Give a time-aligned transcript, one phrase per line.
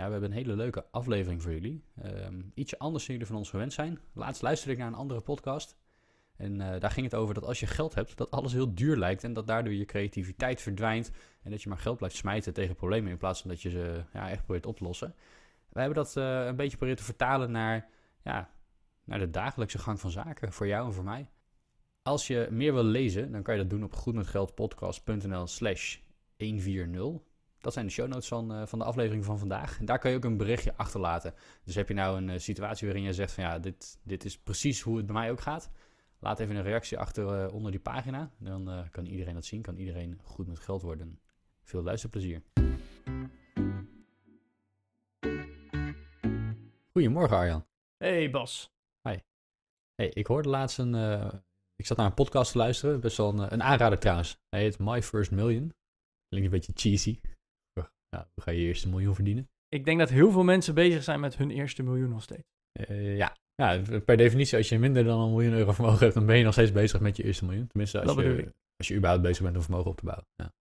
[0.00, 1.84] Ja, we hebben een hele leuke aflevering voor jullie.
[2.02, 3.98] Ehm, ietsje anders dan jullie van ons gewend zijn.
[4.14, 5.76] Laatst luisterde ik naar een andere podcast.
[6.36, 8.96] En eh, daar ging het over dat als je geld hebt, dat alles heel duur
[8.96, 9.24] lijkt.
[9.24, 11.10] En dat daardoor je creativiteit verdwijnt.
[11.42, 14.04] En dat je maar geld blijft smijten tegen problemen in plaats van dat je ze
[14.12, 15.14] ja, echt probeert op te lossen.
[15.68, 17.88] Wij hebben dat uh, een beetje proberen te vertalen naar,
[18.22, 18.50] ja,
[19.04, 20.52] naar de dagelijkse gang van zaken.
[20.52, 21.28] Voor jou en voor mij.
[22.02, 25.98] Als je meer wil lezen, dan kan je dat doen op goedmetgeldpodcast.nl slash
[26.38, 27.29] 140.
[27.60, 29.78] Dat zijn de show notes van, uh, van de aflevering van vandaag.
[29.78, 31.34] En daar kan je ook een berichtje achterlaten.
[31.64, 34.38] Dus heb je nou een uh, situatie waarin je zegt van ja, dit, dit is
[34.38, 35.70] precies hoe het bij mij ook gaat.
[36.18, 38.30] Laat even een reactie achter uh, onder die pagina.
[38.38, 41.20] Dan kan iedereen dat zien, kan iedereen goed met geld worden.
[41.62, 42.42] Veel luisterplezier.
[46.92, 47.66] Goedemorgen Arjan.
[47.96, 48.72] Hey Bas.
[49.08, 49.16] Hi.
[49.94, 50.94] Hey, ik hoorde laatst een,
[51.76, 54.38] ik zat naar een podcast te luisteren, best wel een, een aanrader trouwens.
[54.48, 55.74] Hij heet My First Million.
[56.28, 57.20] Klinkt een beetje cheesy.
[58.16, 59.48] Hoe ga je je eerste miljoen verdienen?
[59.68, 62.48] Ik denk dat heel veel mensen bezig zijn met hun eerste miljoen nog steeds.
[62.90, 63.36] Uh, ja.
[63.54, 66.44] ja, per definitie, als je minder dan een miljoen euro vermogen hebt, dan ben je
[66.44, 67.66] nog steeds bezig met je eerste miljoen.
[67.66, 70.26] Tenminste, als, je, als je überhaupt bezig bent om vermogen op te bouwen.
[70.34, 70.52] Ja.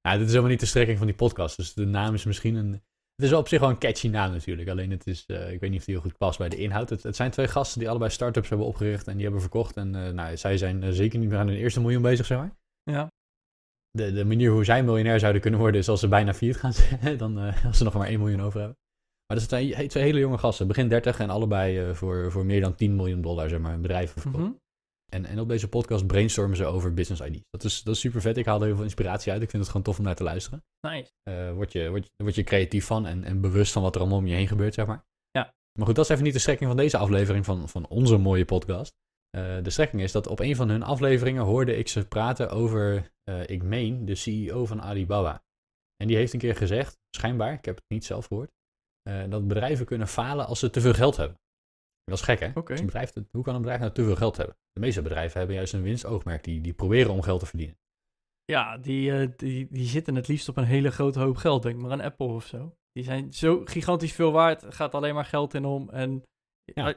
[0.00, 1.56] ja, dit is helemaal niet de strekking van die podcast.
[1.56, 2.72] Dus de naam is misschien een.
[3.14, 4.68] Het is op zich wel een catchy naam natuurlijk.
[4.68, 6.90] Alleen het is, uh, ik weet niet of die heel goed past bij de inhoud.
[6.90, 9.76] Het, het, zijn twee gasten die allebei start-ups hebben opgericht en die hebben verkocht.
[9.76, 12.56] En uh, nou, zij zijn zeker niet meer aan hun eerste miljoen bezig, zeg maar.
[13.98, 16.72] De, de manier hoe zij miljonair zouden kunnen worden is als ze bijna viert gaan
[16.72, 17.16] zijn.
[17.18, 18.78] Dan uh, als ze nog maar 1 miljoen over hebben.
[19.26, 22.46] Maar dat zijn twee, twee hele jonge gasten, begin 30 en allebei uh, voor, voor
[22.46, 24.44] meer dan 10 miljoen dollar, zeg maar, bedrijven verkocht.
[24.44, 24.60] Mm -hmm.
[25.08, 27.44] en, en op deze podcast brainstormen ze over business ideas.
[27.50, 28.36] Dat is, dat is super vet.
[28.36, 29.42] Ik haal er heel veel inspiratie uit.
[29.42, 30.64] Ik vind het gewoon tof om naar te luisteren.
[30.80, 31.10] Nice.
[31.28, 34.00] Uh, word, je, word, je, word je creatief van en, en bewust van wat er
[34.00, 35.04] allemaal om je heen gebeurt, zeg maar.
[35.30, 35.54] Ja.
[35.78, 38.44] Maar goed, dat is even niet de strekking van deze aflevering van, van onze mooie
[38.44, 38.94] podcast.
[39.36, 43.12] Uh, de strekking is dat op een van hun afleveringen hoorde ik ze praten over,
[43.30, 45.44] uh, ik meen, de CEO van Alibaba.
[45.96, 48.50] En die heeft een keer gezegd, schijnbaar, ik heb het niet zelf gehoord,
[49.08, 51.40] uh, dat bedrijven kunnen falen als ze te veel geld hebben.
[52.04, 52.48] Dat is gek, hè?
[52.48, 52.64] Okay.
[52.64, 54.56] Dus een bedrijf, hoe kan een bedrijf nou te veel geld hebben?
[54.72, 57.76] De meeste bedrijven hebben juist een winstoogmerk, die, die proberen om geld te verdienen.
[58.44, 61.90] Ja, die, die, die zitten het liefst op een hele grote hoop geld, denk maar
[61.90, 62.76] aan Apple of zo.
[62.92, 66.22] Die zijn zo gigantisch veel waard, gaat alleen maar geld in om en
[66.74, 66.94] ja.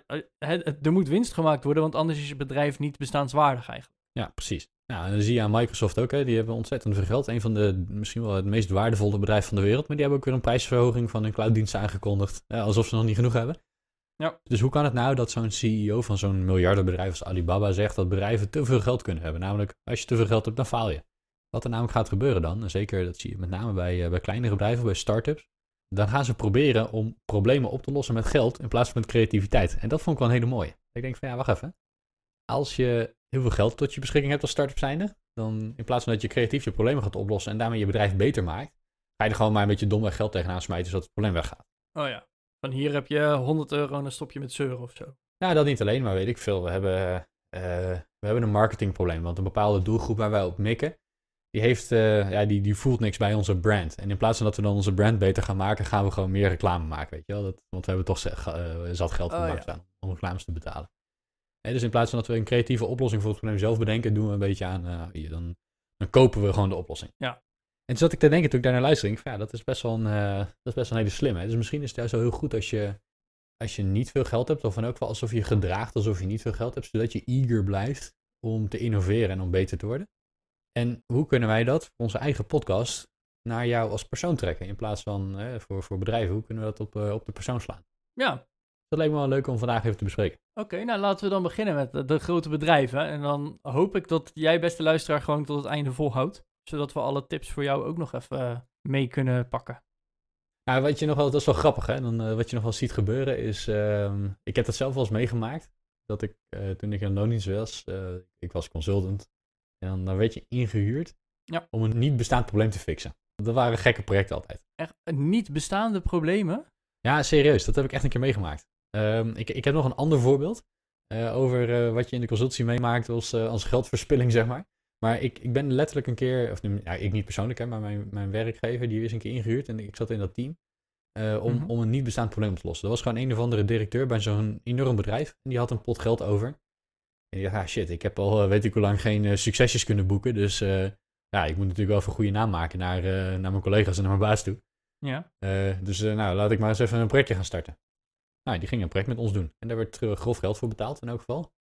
[0.81, 3.99] Er moet winst gemaakt worden, want anders is je bedrijf niet bestaanswaardig eigenlijk.
[4.11, 4.69] Ja, precies.
[4.85, 7.27] Ja, en dan zie je aan Microsoft ook, hè, die hebben ontzettend veel geld.
[7.27, 9.87] Een van de, misschien wel het meest waardevolle bedrijf van de wereld.
[9.87, 12.43] Maar die hebben ook weer een prijsverhoging van hun clouddienst aangekondigd.
[12.47, 13.57] Alsof ze nog niet genoeg hebben.
[14.15, 14.39] Ja.
[14.43, 18.09] Dus hoe kan het nou dat zo'n CEO van zo'n miljardenbedrijf als Alibaba zegt dat
[18.09, 19.41] bedrijven te veel geld kunnen hebben?
[19.41, 21.03] Namelijk, als je te veel geld hebt, dan faal je.
[21.49, 24.09] Wat er namelijk gaat gebeuren dan, en zeker dat zie je met name bij, uh,
[24.09, 25.47] bij kleinere bedrijven, bij start-ups,
[25.95, 29.09] dan gaan ze proberen om problemen op te lossen met geld in plaats van met
[29.09, 29.77] creativiteit.
[29.79, 30.75] En dat vond ik wel een hele mooie.
[30.91, 31.75] Ik denk van ja, wacht even.
[32.45, 36.03] Als je heel veel geld tot je beschikking hebt als start-up zijnde, dan in plaats
[36.03, 38.71] van dat je creatief je problemen gaat oplossen en daarmee je bedrijf beter maakt,
[39.15, 41.65] ga je er gewoon maar een beetje domweg geld tegenaan smijten zodat het probleem weggaat.
[41.99, 42.27] Oh ja.
[42.59, 45.15] Van hier heb je 100 euro en dan stop je met zeuren of zo.
[45.37, 46.63] Ja, dat niet alleen, maar weet ik veel.
[46.63, 47.15] We hebben,
[47.55, 47.61] uh,
[48.19, 50.97] we hebben een marketingprobleem, want een bepaalde doelgroep waar wij op mikken,
[51.55, 53.95] die, heeft, uh, ja, die, die voelt niks bij onze brand.
[53.95, 56.31] En in plaats van dat we dan onze brand beter gaan maken, gaan we gewoon
[56.31, 57.43] meer reclame maken, weet je wel.
[57.43, 59.61] Dat, want we hebben toch uh, zat geld oh, ja.
[59.61, 60.89] staan om reclames te betalen.
[61.61, 64.13] Hey, dus in plaats van dat we een creatieve oplossing voor het probleem zelf bedenken,
[64.13, 65.55] doen we een beetje aan, uh, hier, dan,
[65.97, 67.11] dan kopen we gewoon de oplossing.
[67.17, 67.33] Ja.
[67.33, 67.41] En
[67.85, 69.81] toen zat ik te denken toen ik daar naar luisterde, van, ja, dat is best
[69.81, 71.35] wel een, uh, dat is best wel een hele slim.
[71.35, 71.45] Hè?
[71.45, 72.99] Dus misschien is het juist wel heel goed als je,
[73.57, 76.25] als je niet veel geld hebt, of in elk geval alsof je gedraagt alsof je
[76.25, 79.85] niet veel geld hebt, zodat je eager blijft om te innoveren en om beter te
[79.85, 80.07] worden.
[80.79, 83.07] En hoe kunnen wij dat, onze eigen podcast,
[83.41, 84.65] naar jou als persoon trekken?
[84.65, 87.31] In plaats van eh, voor, voor bedrijven, hoe kunnen we dat op, uh, op de
[87.31, 87.85] persoon slaan?
[88.13, 88.47] Ja.
[88.87, 90.39] Dat leek me wel leuk om vandaag even te bespreken.
[90.53, 92.99] Oké, okay, nou laten we dan beginnen met de, de, grote bedrijven.
[92.99, 96.45] En dan hoop ik dat jij, beste luisteraar, gewoon tot het einde volhoudt.
[96.63, 99.83] Zodat we alle tips voor jou ook nog even uh, mee kunnen pakken.
[100.63, 102.01] Nou, wat je nog wel, dat is wel grappig, hè?
[102.01, 105.11] Dan, wat je nog wel ziet gebeuren is, ehm, ik heb dat zelf wel eens
[105.11, 105.71] meegemaakt.
[106.05, 106.35] Dat ik,
[106.77, 107.83] toen ik in loondienst was,
[108.39, 109.29] ik was consultant,
[109.85, 111.67] en dan, dan werd je ingehuurd ja.
[111.69, 113.15] om een niet bestaand probleem te fixen.
[113.35, 114.61] Dat waren gekke projecten altijd.
[114.75, 116.65] Echt niet bestaande problemen?
[116.99, 117.65] Ja, serieus.
[117.65, 118.65] Dat heb ik echt een keer meegemaakt.
[118.97, 120.63] Um, ik, ik heb nog een ander voorbeeld
[121.13, 124.65] uh, over uh, wat je in de consultie meemaakt als, uh, als geldverspilling, zeg maar.
[125.05, 128.07] Maar ik, ik ben letterlijk een keer, of ja, ik niet persoonlijk, hè, maar mijn,
[128.11, 130.57] mijn werkgever, die is een keer ingehuurd en ik zat in dat team.
[131.19, 131.69] eh, om, Mhm.
[131.69, 132.83] om een niet bestaand probleem op te lossen.
[132.85, 135.29] Er was gewoon een of andere directeur bij zo'n enorm bedrijf.
[135.29, 136.59] En die had een pot geld over.
[137.29, 139.35] En die dacht, ah shit, ik heb al eh, weet ik hoe lang geen eh,
[139.35, 140.33] succesjes kunnen boeken.
[140.33, 140.83] Dus eh,
[141.29, 143.01] ja, ik moet natuurlijk wel even een goede naam maken naar,
[143.39, 144.63] naar mijn collega's en naar mijn baas toe.
[144.97, 145.31] Ja.
[145.81, 147.77] Dus nou, laat ik maar eens even een projectje gaan starten.
[148.43, 149.53] Nou, die gingen een project met ons doen.
[149.59, 151.53] En daar werd grof geld voor betaald in elk geval.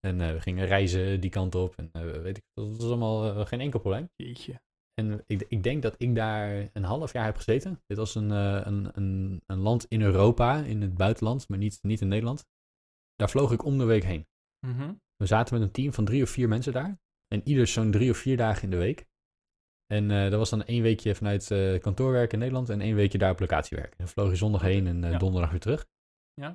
[0.00, 1.76] En we gingen reizen die kant op.
[1.76, 4.10] En weet ik, dat was allemaal geen enkel probleem.
[4.16, 4.60] Jeetje.
[4.94, 7.82] En ik, ik denk dat ik daar een half jaar heb gezeten.
[7.86, 12.00] Dit was een, een, een, een land in Europa, in het buitenland, maar niet, niet
[12.00, 12.46] in Nederland.
[13.14, 14.26] Daar vloog ik om de week heen.
[14.66, 14.92] Mhm.
[15.16, 16.98] We zaten met een team van drie of vier mensen daar.
[17.28, 19.06] En ieder zo'n drie of vier dagen in de week.
[19.86, 23.18] En eh, dat was dan één weekje vanuit eh kantoorwerk in Nederland en één weekje
[23.18, 23.98] daar op locatie werken.
[23.98, 25.18] Dan vloog je zondag heen en eh, Ja.
[25.18, 25.86] donderdag weer terug.
[26.34, 26.48] Ja.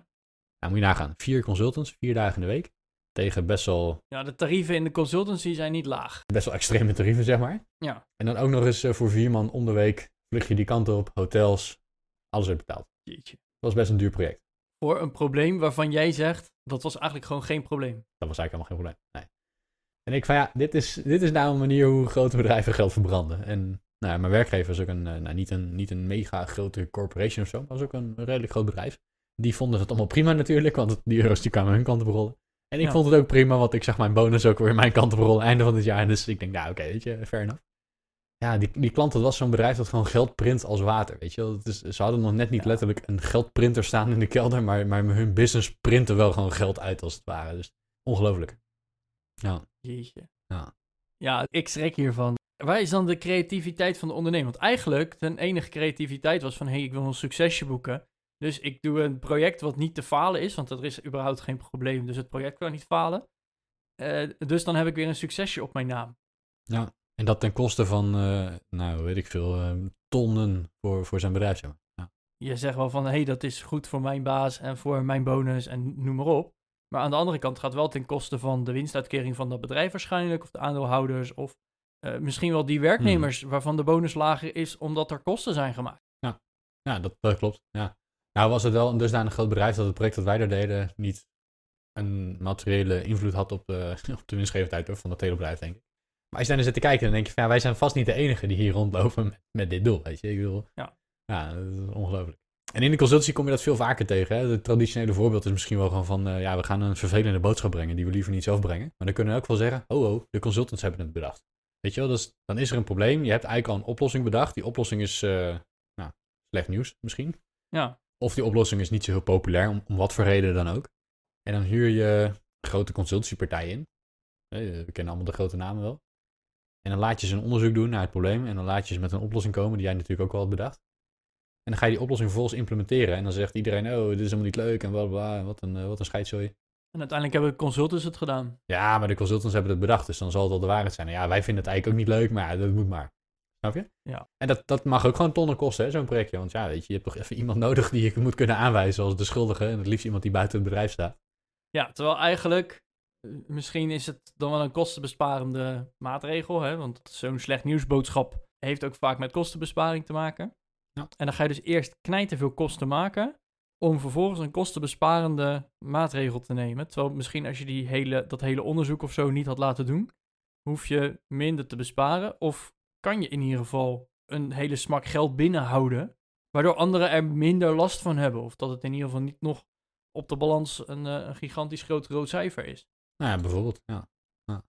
[0.59, 1.13] Nou, moet je nagaan.
[1.17, 2.71] Vier consultants, vier dagen in de week.
[3.11, 6.23] Tegen best wel, Ja, de tarieven in de consultancy zijn niet laag.
[6.25, 7.65] best wel extreme tarieven, zeg maar.
[7.77, 8.07] Ja.
[8.15, 10.89] En dan ook nog eens voor vier man om de week vlieg je die kant
[10.89, 11.79] op, hotels,
[12.29, 12.87] alles werd betaald.
[13.03, 13.33] Jeetje.
[13.37, 14.41] Dat was best een duur project.
[14.79, 18.05] Voor een probleem waarvan jij zegt, dat was eigenlijk gewoon geen probleem.
[18.17, 18.97] Dat was eigenlijk helemaal geen probleem.
[19.11, 19.25] Nee.
[20.03, 22.93] En ik van ja, dit is, dit is nou een manier hoe grote bedrijven geld
[22.93, 23.43] verbranden.
[23.43, 23.59] En
[23.99, 26.89] nou, ja, mijn werkgever is ook een, eh, nou, niet, een, niet een mega grote
[26.89, 28.99] corporation of zo, maar was ook een redelijk groot bedrijf.
[29.35, 32.37] Die vonden het allemaal prima natuurlijk, want die euro's die kwamen hun kant op rollen.
[32.67, 32.91] En ik Ja.
[32.91, 35.43] vond het ook prima, want ik zag mijn bonus ook weer mijn kant op rollen
[35.45, 36.07] einde van het jaar.
[36.07, 37.61] Dus ik denk, nou oké, weet je, fair enough.
[38.45, 41.33] Ja, die, die klant, dat was zo'n bedrijf dat gewoon geld print als water, weet
[41.33, 41.53] je wel.
[41.53, 42.67] Het is, ze hadden nog net niet Ja.
[42.67, 46.79] letterlijk een geldprinter staan in de kelder, maar, maar hun business printte wel gewoon geld
[46.79, 47.55] uit als het ware.
[47.55, 47.71] Dus
[48.03, 48.57] ongelooflijk.
[49.33, 49.65] Ja.
[49.79, 50.29] Jeetje.
[50.45, 50.75] Ja.
[51.17, 52.37] Ja, ik schrik hiervan.
[52.63, 54.51] Waar is dan de creativiteit van de ondernemer?
[54.51, 56.67] Want eigenlijk, de enige creativiteit was van...
[56.67, 58.07] hé, hey, ik wil een succesje boeken.
[58.37, 60.55] Dus ik doe een project wat niet te falen is...
[60.55, 63.27] want er is überhaupt geen probleem, dus het project kan niet falen.
[63.95, 66.17] Eh, dus dan heb ik weer een succesje op mijn naam.
[66.63, 69.75] Ja, en dat ten koste van, eh, nou weet ik veel, eh,
[70.07, 71.57] tonnen voor, voor zijn bedrijf.
[71.57, 71.79] Zeg maar.
[71.93, 72.11] ja.
[72.37, 73.03] Je zegt wel van...
[73.05, 76.25] hé, hey, dat is goed voor mijn baas en voor mijn bonus en noem maar
[76.25, 76.53] op.
[76.87, 79.61] Maar aan de andere kant gaat het wel ten koste van de winstuitkering van dat
[79.61, 80.43] bedrijf waarschijnlijk...
[80.43, 81.57] of de aandeelhouders of
[81.99, 83.41] eh, misschien wel die werknemers...
[83.41, 86.03] waarvan de bonus lager is omdat er kosten zijn gemaakt.
[86.81, 87.61] ja, dat, dat klopt.
[87.71, 87.97] Ja.
[88.31, 90.93] Nou was het wel een dusdanig groot bedrijf dat het project dat wij daar deden
[90.95, 91.27] niet
[91.91, 95.87] een materiële invloed had op de, op de winstgevendheid van dat hele bedrijf, denk ik.
[96.29, 97.75] Maar als je daar naar zit te kijken, dan denk je van ja, wij zijn
[97.75, 100.29] vast niet de enige die hier rondlopen met, met dit doel, weet je.
[100.31, 100.97] Ik bedoel, Ja.
[101.25, 102.37] ja, dat is ongelooflijk.
[102.73, 104.37] En in de consultancy kom je dat veel vaker tegen.
[104.37, 104.47] Hè?
[104.47, 107.71] Het traditionele voorbeeld is misschien wel gewoon van, eh, ja, we gaan een vervelende boodschap
[107.71, 108.93] brengen die we liever niet zelf brengen.
[108.97, 111.41] Maar dan kunnen we ook wel zeggen, oh oh, de consultants hebben het bedacht.
[111.79, 113.23] Weet je wel, dus dan is er een probleem.
[113.23, 114.53] Je hebt eigenlijk al een oplossing bedacht.
[114.53, 115.57] Die oplossing is, eh,
[115.93, 116.11] nou,
[116.49, 117.35] slecht nieuws misschien.
[117.67, 120.67] Ja, Of die oplossing is niet zo heel populair, om, om wat voor reden dan
[120.67, 120.89] ook.
[121.43, 122.31] En dan huur je
[122.67, 123.87] grote consultancypartijen in.
[124.47, 126.01] Eh, We kennen allemaal de grote namen wel.
[126.81, 128.45] En dan laat je ze een onderzoek doen naar het probleem.
[128.45, 130.49] En dan laat je ze met een oplossing komen die jij natuurlijk ook al had
[130.49, 130.81] bedacht.
[131.63, 133.15] En dan ga je die oplossing vervolgens implementeren.
[133.15, 135.43] En dan zegt iedereen, oh, dit is helemaal niet leuk en bla bla.
[135.43, 136.45] Wat een, eh, wat een scheidzooi.
[136.91, 138.59] en uiteindelijk hebben de consultants het gedaan.
[138.65, 141.07] Ja, maar de consultants hebben het bedacht, dus dan zal het wel de waarheid zijn.
[141.07, 143.13] En ja, wij vinden het eigenlijk ook niet leuk, maar dat moet maar.
[143.59, 143.89] Snap je?
[144.01, 144.29] Ja.
[144.37, 146.37] En dat, dat mag ook gewoon tonnen kosten, hè, zo'n projectje.
[146.37, 149.03] Want ja, weet je, je hebt toch even iemand nodig die je moet kunnen aanwijzen
[149.03, 149.65] als de schuldige.
[149.65, 151.17] En het liefst iemand die buiten het bedrijf staat.
[151.69, 152.83] Ja, terwijl eigenlijk,
[153.47, 156.77] misschien is het dan wel een kostenbesparende maatregel, hè?
[156.77, 160.53] want zo'n slecht nieuwsboodschap heeft ook vaak met kostenbesparing te maken.
[160.91, 161.07] Ja.
[161.17, 163.39] En dan ga je dus eerst knijten veel kosten maken,
[163.85, 166.87] om vervolgens een kostenbesparende maatregel te nemen.
[166.87, 170.09] Terwijl misschien als je die hele, dat hele onderzoek of zo niet had laten doen,
[170.69, 172.41] hoef je minder te besparen.
[172.41, 176.15] Of kan je in ieder geval een hele smak geld binnenhouden,
[176.49, 178.41] waardoor anderen er minder last van hebben.
[178.41, 179.65] Of dat het in ieder geval niet nog
[180.11, 182.87] op de balans een, eh, een gigantisch groot rood cijfer is.
[183.21, 183.81] Nou ja, bijvoorbeeld.
[183.85, 184.07] Ja.
[184.43, 184.63] ja.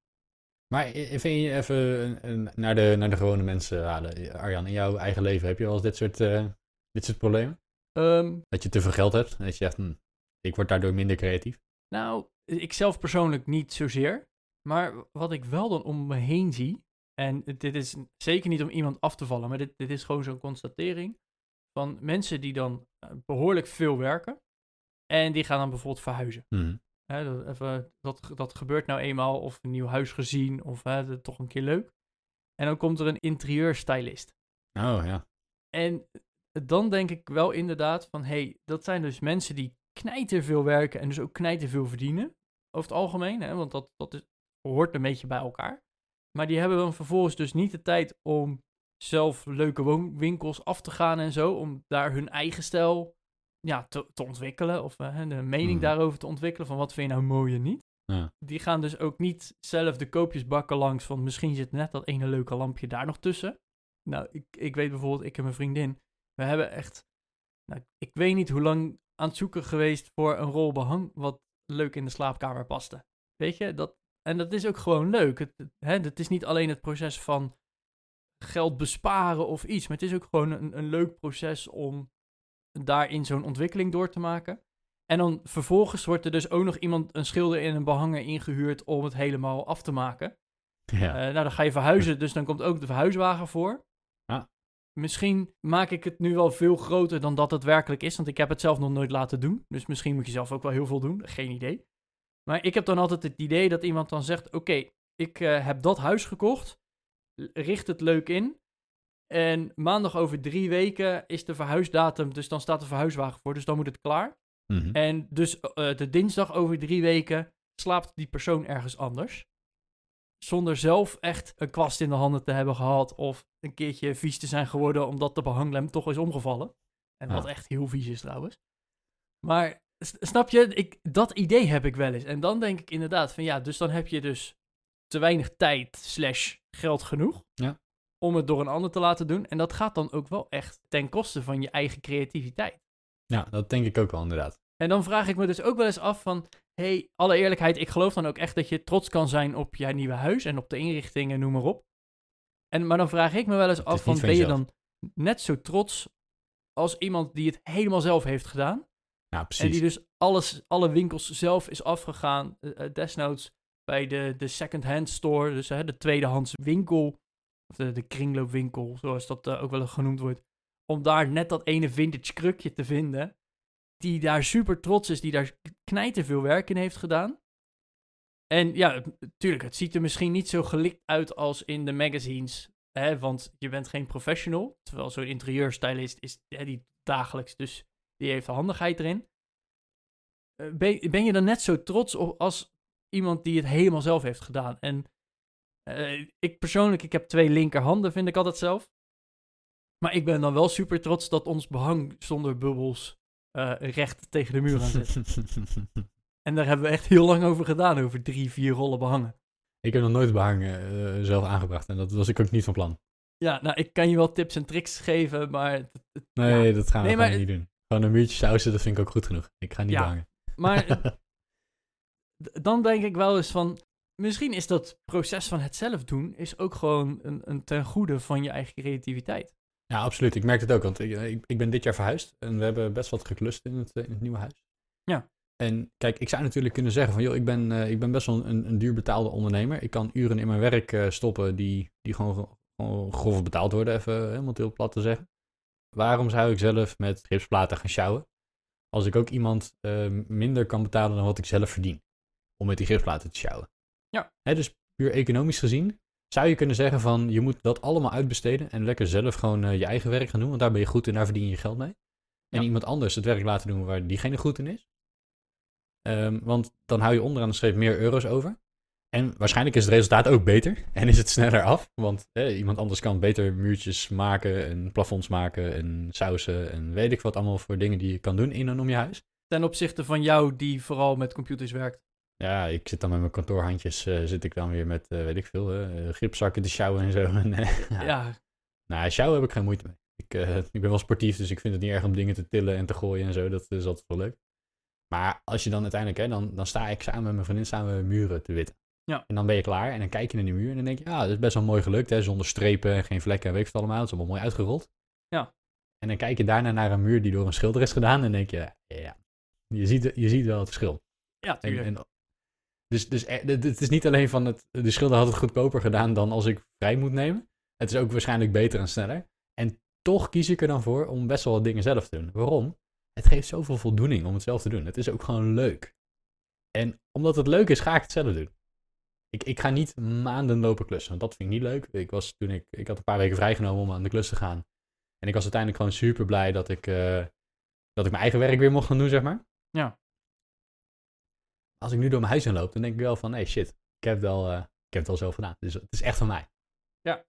[0.75, 2.13] Maar vind je even
[2.61, 4.33] naar, de, naar de gewone mensen halen.
[4.33, 6.47] Arjan, in jouw eigen leven heb je wel eens dit soort, eh,
[6.91, 7.61] dit soort problemen?
[7.93, 9.95] Ehm, Dat je te veel geld hebt en dat je zegt, hm,
[10.41, 11.59] ik word daardoor minder creatief.
[11.89, 14.29] nou, ik zelf persoonlijk niet zozeer.
[14.69, 18.69] Maar wat ik wel dan om me heen zie, en dit is zeker niet om
[18.69, 21.19] iemand af te vallen, maar dit, dit is gewoon zo'n constatering
[21.79, 24.41] van mensen die dan eh, behoorlijk veel werken
[25.07, 26.45] en die gaan dan bijvoorbeeld verhuizen.
[26.49, 26.77] Hm.
[27.13, 31.21] Hè, dat, even, dat, dat gebeurt nou eenmaal, of een nieuw huis gezien, of hè,
[31.21, 31.93] toch een keer leuk.
[32.55, 34.35] En dan komt er een interieurstylist.
[34.79, 35.27] Oh ja.
[35.77, 36.07] En
[36.53, 40.65] dan denk ik wel inderdaad van, hé, hey, dat zijn dus mensen die knijten veel
[40.65, 42.35] werken en dus ook knijten veel verdienen.
[42.77, 44.25] Over het algemeen, hè, want dat, dat is,
[44.69, 45.83] hoort een beetje bij elkaar.
[46.39, 48.63] Maar die hebben dan vervolgens dus niet de tijd om
[49.03, 53.15] zelf leuke woonwinkels af te gaan en zo, om daar hun eigen stijl
[53.61, 55.81] ja, te, te ontwikkelen of uh, een mening Mhm.
[55.81, 57.89] daarover te ontwikkelen van wat vind je nou mooi en niet.
[58.05, 58.33] Ja.
[58.45, 62.27] Die gaan dus ook niet zelf de koopjesbakken langs van misschien zit net dat ene
[62.27, 63.59] leuke lampje daar nog tussen.
[64.11, 65.99] Nou, ik, ik weet bijvoorbeeld, ik en mijn vriendin,
[66.35, 67.05] we hebben echt
[67.73, 71.39] Nou, ik weet niet hoe lang aan het zoeken geweest voor een rol behang wat
[71.73, 73.05] leuk in de slaapkamer paste.
[73.37, 75.39] Weet je, dat, en dat is ook gewoon leuk.
[75.39, 77.55] Het, het, hè, het is niet alleen het proces van
[78.45, 82.11] geld besparen of iets, maar het is ook gewoon een, een leuk proces om
[82.85, 84.61] daarin zo'n ontwikkeling door te maken.
[85.07, 88.85] En dan vervolgens wordt er dus ook nog iemand, een schilder in een behanger ingehuurd
[88.85, 90.37] om het helemaal af te maken.
[90.85, 91.15] Ja.
[91.15, 93.85] Eh, nou, dan ga je verhuizen, dus dan komt ook de verhuiswagen voor.
[94.25, 94.49] Ja.
[95.01, 98.37] Misschien maak ik het nu wel veel groter dan dat het werkelijk is, want ik
[98.37, 99.65] heb het zelf nog nooit laten doen.
[99.69, 101.85] Dus misschien moet je zelf ook wel heel veel doen, geen idee.
[102.51, 105.83] Maar ik heb dan altijd het idee dat iemand dan zegt: Oké, ik eh, heb
[105.83, 106.79] dat huis gekocht,
[107.53, 108.57] richt het leuk in.
[109.35, 113.65] En maandag over drie weken is de verhuisdatum, dus dan staat de verhuiswagen voor, dus
[113.65, 114.39] dan moet het klaar.
[114.73, 114.91] Mhm.
[114.93, 119.49] En dus eh, de dinsdag over drie weken slaapt die persoon ergens anders.
[120.45, 123.15] Zonder zelf echt een kwast in de handen te hebben gehad.
[123.15, 126.75] Of een keertje vies te zijn geworden omdat de behanglem toch is omgevallen.
[127.17, 128.59] En wat echt heel vies is trouwens.
[129.47, 132.25] Maar snap je, ik, dat idee heb ik wel eens.
[132.25, 134.55] En dan denk ik inderdaad van ja, dus dan heb je dus
[135.07, 137.45] te weinig tijd slash geld genoeg.
[137.55, 137.81] Ja.
[138.25, 139.47] Om het door een ander te laten doen.
[139.47, 142.81] En dat gaat dan ook wel echt ten koste van je eigen creativiteit.
[143.27, 144.61] Ja, dat denk ik ook wel inderdaad.
[144.77, 146.47] En dan vraag ik me dus ook wel eens af van...
[146.75, 149.87] hey, alle eerlijkheid, ik geloof dan ook echt dat je trots kan zijn op je
[149.87, 150.45] nieuwe huis...
[150.45, 151.85] en op de inrichtingen, noem maar op.
[152.69, 154.19] En, maar dan vraag ik me wel eens af van...
[154.19, 154.69] van ben je dan
[155.15, 156.09] net zo trots
[156.73, 158.89] als iemand die het helemaal zelf heeft gedaan...
[159.29, 159.71] Ja, en precies.
[159.71, 162.57] die dus alles, alle winkels zelf is afgegaan...
[162.61, 163.51] eh, eh, desnoods
[163.85, 167.19] bij de, de second-hand store, dus hè, de tweedehands winkel...
[167.71, 170.43] of de, de kringloopwinkel, zoals dat eh, ook wel genoemd wordt...
[170.93, 173.37] om daar net dat ene vintage krukje te vinden
[173.97, 177.41] die daar super trots is, die daar knijten veel werk in heeft gedaan.
[178.47, 182.71] En ja, natuurlijk, het ziet er misschien niet zo gelikt uit als in de magazines,
[182.99, 184.79] hè, want je bent geen professional.
[184.83, 187.85] Terwijl zo'n interieurstylist is hè, die dagelijks, dus
[188.17, 189.29] die heeft de handigheid erin.
[190.55, 192.75] Eh, Ben, ben je dan net zo trots op als
[193.09, 194.79] iemand die het helemaal zelf heeft gedaan?
[194.81, 195.05] En
[195.83, 198.89] eh, ik persoonlijk, ik heb twee linkerhanden, vind ik altijd zelf.
[200.05, 203.19] Maar ik ben dan wel super trots dat ons behang zonder bubbels
[203.51, 205.17] eh, recht tegen de muur aan zit.
[206.43, 209.35] En daar hebben we echt heel lang over gedaan, over drie, vier rollen behangen.
[209.81, 212.73] ik heb nog nooit behang eh, zelf aangebracht en dat was ik ook niet van
[212.73, 212.99] plan.
[213.37, 215.73] Ja, nou, ik kan je wel tips en tricks geven, maar...
[215.73, 216.75] het- het- Nee, ja.
[216.75, 217.69] dat gaan we Nee, gewoon maar- niet doen.
[217.87, 219.51] Gewoon een muurtje sausen, dat vind ik ook goed genoeg.
[219.59, 220.01] Ik ga niet Ja.
[220.01, 220.29] behangen.
[220.57, 220.87] Maar
[222.63, 223.79] dan denk ik wel eens van...
[224.21, 226.35] Misschien is dat proces van het zelf doen...
[226.35, 229.55] is ook gewoon een, een ten goede van je eigen creativiteit.
[229.87, 230.35] Ja, absoluut.
[230.35, 232.93] Ik merk het ook, want ik, ik, ik ben dit jaar verhuisd en we hebben
[232.93, 234.65] best wat geklust in het, eh, in het nieuwe huis.
[235.03, 235.31] Ja.
[235.57, 238.27] En kijk, ik zou natuurlijk kunnen zeggen van, joh, ik ben, eh, ik ben best
[238.27, 239.83] wel een, een duur betaalde ondernemer.
[239.83, 243.95] Ik kan uren in mijn werk eh, stoppen die, die gewoon, gewoon grof betaald worden,
[243.95, 245.29] even helemaal heel plat te zeggen.
[245.97, 248.27] Waarom zou ik zelf met gipsplaten gaan sjouwen?
[248.89, 252.03] Als ik ook iemand eh, minder kan betalen dan wat ik zelf verdien.
[252.57, 253.69] Om met die gipsplaten te sjouwen.
[254.11, 254.33] Ja.
[254.43, 256.01] Hè, dus puur economisch gezien
[256.35, 259.79] zou je kunnen zeggen van je moet dat allemaal uitbesteden en lekker zelf gewoon eh,
[259.79, 261.57] je eigen werk gaan doen, want daar ben je goed in, daar verdien je je
[261.57, 261.97] geld mee.
[262.49, 262.63] En Ja.
[262.63, 264.89] iemand anders het werk laten doen waar diegene goed in is.
[266.03, 268.59] Ehm, want dan hou je onderaan de streep meer euro's over.
[269.09, 271.91] En waarschijnlijk is het resultaat ook beter en is het sneller af.
[271.95, 277.13] Want eh, iemand anders kan beter muurtjes maken en plafonds maken en sausen en weet
[277.13, 279.23] ik wat allemaal voor dingen die je kan doen in en om je huis.
[279.47, 282.01] Ten opzichte van jou die vooral met computers werkt.
[282.43, 285.37] Ja, ik zit dan met mijn kantoorhandjes, eh, zit ik dan weer met, eh, weet
[285.37, 287.25] ik veel, gripzakken te sjouwen en zo.
[287.25, 287.51] En,
[287.89, 288.33] Ja, ja.
[288.87, 289.97] Nou, sjouwen heb ik geen moeite mee.
[290.17, 290.35] Ik,
[290.73, 292.87] ik ben wel sportief, dus ik vind het niet erg om dingen te tillen en
[292.87, 293.49] te gooien en zo.
[293.49, 294.37] Dat is altijd wel leuk.
[295.15, 298.07] Maar als je dan uiteindelijk, hè, dan, dan sta ik samen met mijn vriendin samen
[298.07, 298.77] muren te witten.
[299.05, 299.25] Ja.
[299.27, 300.99] En dan ben je klaar en dan kijk je naar die muur en dan denk
[300.99, 303.55] je, ja, dat is best wel mooi gelukt, hè, zonder strepen en geen vlekken en
[303.55, 304.01] weet ik wat allemaal.
[304.01, 304.91] Het is allemaal mooi uitgerold.
[305.29, 305.55] Ja.
[305.99, 308.23] En dan kijk je daarna naar een muur die door een schilder is gedaan en
[308.23, 309.17] dan denk je, ja,
[309.67, 311.03] je ziet, je ziet wel het verschil.
[311.39, 311.87] ja En, tuurlijk.
[311.87, 312.07] en,
[312.95, 316.13] dus dus het het is niet alleen van het, de schilder had het goedkoper gedaan
[316.13, 317.49] dan als ik vrij moet nemen.
[317.77, 319.27] Het is ook waarschijnlijk beter en sneller.
[319.55, 322.31] En toch kies ik er dan voor om best wel wat dingen zelf te doen.
[322.33, 322.79] Waarom?
[323.13, 324.85] Het geeft zoveel voldoening om het zelf te doen.
[324.85, 325.95] Het is ook gewoon leuk.
[326.71, 328.51] En omdat het leuk is, ga ik het zelf doen.
[329.29, 331.87] Ik, ik ga niet maanden lopen klussen, want dat vind ik niet leuk.
[331.87, 334.37] Ik, was toen ik, ik had een paar weken vrijgenomen om aan de klus te
[334.37, 334.65] gaan.
[335.19, 337.27] En ik was uiteindelijk gewoon super blij dat ik, eh,
[337.93, 339.45] dat ik mijn eigen werk weer mocht gaan doen, zeg maar.
[339.71, 339.99] Ja.
[341.85, 343.69] Als ik nu door mijn huis heen loop, dan denk ik wel van, hey shit,
[343.69, 345.55] ik heb het al, eh, ik heb het al zelf gedaan.
[345.59, 346.49] Dus het is echt van mij.
[347.01, 347.25] Ja.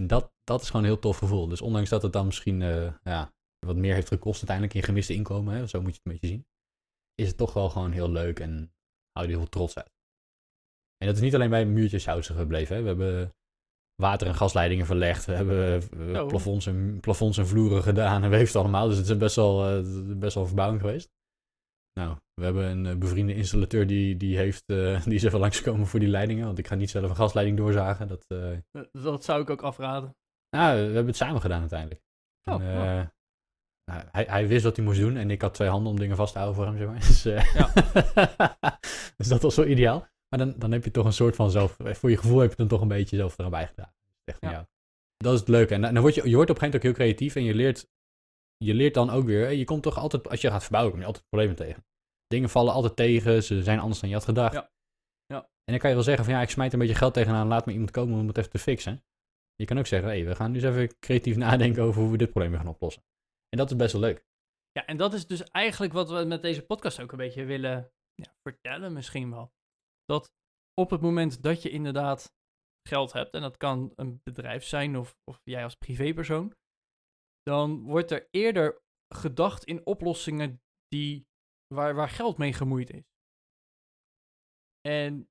[0.00, 1.48] En dat, dat is gewoon een heel tof gevoel.
[1.48, 3.32] Dus ondanks dat het dan misschien eh, ja,
[3.66, 6.26] wat meer heeft gekost uiteindelijk in gemiste inkomen, hè, zo moet je het een beetje
[6.36, 6.46] zien,
[7.14, 8.72] is het toch wel gewoon heel leuk en
[9.12, 9.92] hou je er heel trots uit.
[10.96, 12.76] En dat is niet alleen bij muurtjes sausen gebleven.
[12.76, 12.82] Hè.
[12.82, 13.34] We hebben
[14.02, 15.24] water- en gasleidingen verlegd.
[15.24, 15.82] We hebben
[16.14, 16.28] eh, Oh.
[16.28, 18.88] plafonds, en, plafonds en vloeren gedaan en weeft allemaal.
[18.88, 19.82] Dus het is best wel,
[20.18, 21.10] best wel verbouwing geweest.
[21.92, 25.86] Nou, we hebben een eh, bevriende installateur die, die, heeft, eh, die is even langskomen
[25.86, 26.46] voor die leidingen.
[26.46, 28.08] Want ik ga niet zelf een gasleiding doorzagen.
[28.08, 30.16] Dat, eh, Dat zou ik ook afraden.
[30.50, 32.00] nou, we hebben het samen gedaan uiteindelijk.
[32.44, 33.06] Oh, En, oh.
[33.92, 36.16] nou, hij, hij wist wat hij moest doen en ik had twee handen om dingen
[36.16, 37.00] vast te houden voor hem, zeg maar.
[37.08, 38.72] Dus, eh,
[39.18, 40.06] dus dat was wel ideaal.
[40.28, 42.56] Maar dan, dan heb je toch een soort van zelf, voor je gevoel heb je
[42.56, 43.92] dan toch een beetje zelf eraan bijgedaan.
[43.96, 44.50] Dat is echt Ja.
[44.50, 44.64] jou.
[45.16, 45.74] Dat is het leuke.
[45.74, 47.44] En dan dan word je, je wordt op een gegeven moment ook heel creatief en
[47.44, 47.88] je leert,
[48.56, 51.06] je leert dan ook weer, je komt toch altijd, als je gaat verbouwen, kom je
[51.06, 51.84] altijd problemen tegen.
[52.28, 54.54] Dingen vallen altijd tegen, ze zijn anders dan je had gedacht.
[54.54, 54.70] Ja.
[55.26, 55.40] Ja.
[55.40, 57.66] En dan kan je wel zeggen van ja, ik smijt een beetje geld tegenaan, laat
[57.66, 59.04] me iemand komen om het even te fixen.
[59.54, 62.18] Je kan ook zeggen, hé, we gaan nu eens even creatief nadenken over hoe we
[62.18, 63.02] dit probleem gaan oplossen.
[63.48, 64.26] En dat is best wel leuk.
[64.72, 67.92] Ja, en dat is dus eigenlijk wat we met deze podcast ook een beetje willen
[68.14, 69.52] ja, vertellen misschien wel.
[70.04, 70.32] Dat
[70.74, 72.36] op het moment dat je inderdaad
[72.88, 76.54] geld hebt, en dat kan een bedrijf zijn of, of jij als privépersoon,
[77.42, 78.82] dan wordt er eerder
[79.14, 81.27] gedacht in oplossingen die,
[81.74, 83.04] waar, waar geld mee gemoeid is.
[84.80, 85.28] En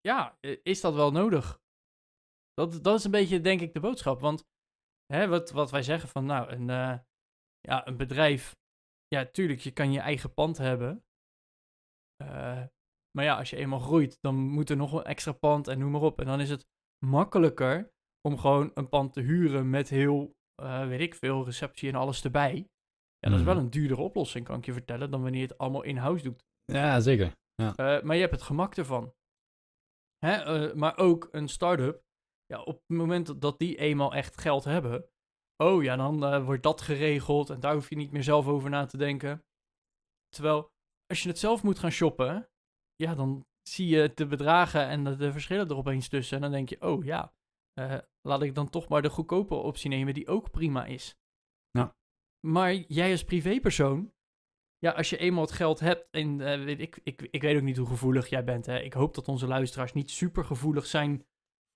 [0.00, 1.60] ja, is dat wel nodig?
[2.52, 4.20] Dat, dat is een beetje, denk ik, de boodschap.
[4.20, 4.48] Want
[5.06, 6.98] hè, wat, wat wij zeggen van, nou, een, eh,
[7.60, 8.56] ja, een bedrijf,
[9.06, 11.04] ja, tuurlijk, je kan je eigen pand hebben.
[12.16, 12.64] Eh,
[13.10, 15.90] maar ja, als je eenmaal groeit, dan moet er nog een extra pand en noem
[15.90, 16.20] maar op.
[16.20, 16.66] En dan is het
[17.06, 17.92] makkelijker
[18.28, 22.24] om gewoon een pand te huren met heel, eh, weet ik veel, receptie en alles
[22.24, 22.68] erbij.
[23.20, 23.54] Ja, dat is Mhm.
[23.54, 26.44] wel een duurdere oplossing, kan ik je vertellen, dan wanneer je het allemaal in-house doet.
[26.64, 27.32] Ja, zeker.
[27.54, 29.14] Eh, maar je hebt het gemak ervan.
[30.18, 30.32] Hè?
[30.32, 32.02] eh, maar ook een start-up,
[32.46, 35.08] ja, op het moment dat- die eenmaal echt geld hebben,
[35.56, 38.70] oh ja, dan eh, wordt dat geregeld en daar hoef je niet meer zelf over
[38.70, 39.44] na te denken.
[40.28, 40.70] Terwijl,
[41.06, 42.48] als je het zelf moet gaan shoppen,
[42.96, 46.36] ja, dan zie je de bedragen en de, de verschillen er opeens tussen.
[46.36, 47.32] En dan denk je, oh ja,
[48.28, 51.16] laat ik dan toch maar de goedkopere optie nemen, die ook prima is.
[52.46, 54.12] Maar jij als privépersoon,
[54.78, 57.62] ja, als je eenmaal het geld hebt en eh, weet ik, ik, ik weet ook
[57.62, 58.66] niet hoe gevoelig jij bent.
[58.66, 58.78] Hè.
[58.80, 61.26] Ik hoop dat onze luisteraars niet super gevoelig zijn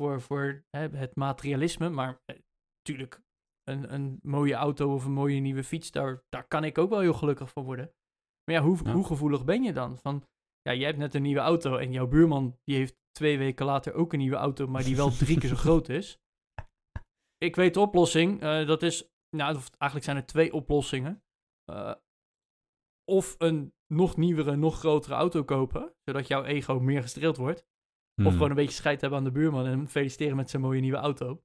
[0.02, 1.88] voor, voor hè, het materialisme.
[1.88, 2.22] Maar
[2.88, 3.22] natuurlijk,
[3.62, 7.00] een, een mooie auto of een mooie nieuwe fiets, daar, daar kan ik ook wel
[7.00, 7.92] heel gelukkig van worden.
[8.44, 8.92] Maar ja, hoe, Ja.
[8.92, 9.98] hoe gevoelig ben je dan?
[9.98, 10.26] Van,
[10.62, 13.94] ja, jij hebt net een nieuwe auto en jouw buurman die heeft twee weken later
[13.94, 16.18] ook een nieuwe auto, maar die wel drie keer zo groot is.
[17.38, 18.40] Ik weet de oplossing.
[18.40, 21.22] eh, dat is, nou, eigenlijk zijn er twee oplossingen.
[21.64, 21.94] Eh,
[23.04, 27.60] of een nog nieuwere, nog grotere auto kopen, zodat jouw ego meer gestreeld wordt.
[27.60, 28.32] Of Hmm.
[28.32, 30.96] gewoon een beetje scheid hebben aan de buurman en hem feliciteren met zijn mooie nieuwe
[30.96, 31.42] auto.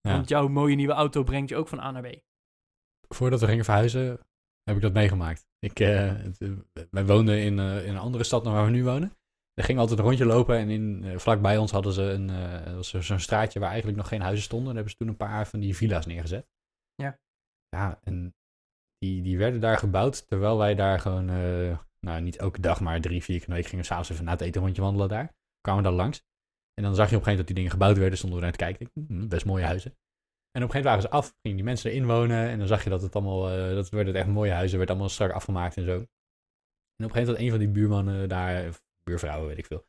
[0.00, 0.12] Ja.
[0.12, 2.22] Want jouw mooie nieuwe auto brengt je ook van A naar B.
[3.08, 4.20] Voordat we gingen verhuizen,
[4.62, 5.46] heb ik dat meegemaakt.
[5.58, 8.84] Ik, eh, het, eh, wij woonden in, in een andere stad dan waar we nu
[8.84, 9.16] wonen.
[9.54, 12.26] Er ging altijd een rondje lopen en in, eh, vlakbij ons hadden ze een,
[12.76, 14.66] was zo'n straatje waar eigenlijk nog geen huizen stonden.
[14.66, 16.48] Daar hebben ze toen een paar van die villa's neergezet.
[17.68, 18.00] Ja.
[18.02, 18.34] En
[18.98, 23.00] die, die werden daar gebouwd terwijl wij daar gewoon, eh, nou niet elke dag, maar
[23.00, 25.08] drie, vier keer in de week gingen s'avonds even na het eten een rondje wandelen
[25.08, 25.34] daar.
[25.60, 26.26] Kwamen daar langs.
[26.74, 28.44] En dan zag je op een gegeven moment dat die dingen gebouwd werden, stonden we
[28.44, 28.86] naar te kijken.
[28.86, 29.90] Ik, hm, best mooie huizen.
[29.90, 32.48] En op een gegeven moment waren ze af, gingen die mensen erin wonen.
[32.48, 35.08] En dan zag je dat het allemaal, eh, dat werden echt mooie huizen, werd allemaal
[35.08, 35.92] strak afgemaakt en zo.
[35.92, 39.86] En op een gegeven moment had een van die buurmannen daar, buurvrouwen weet ik veel,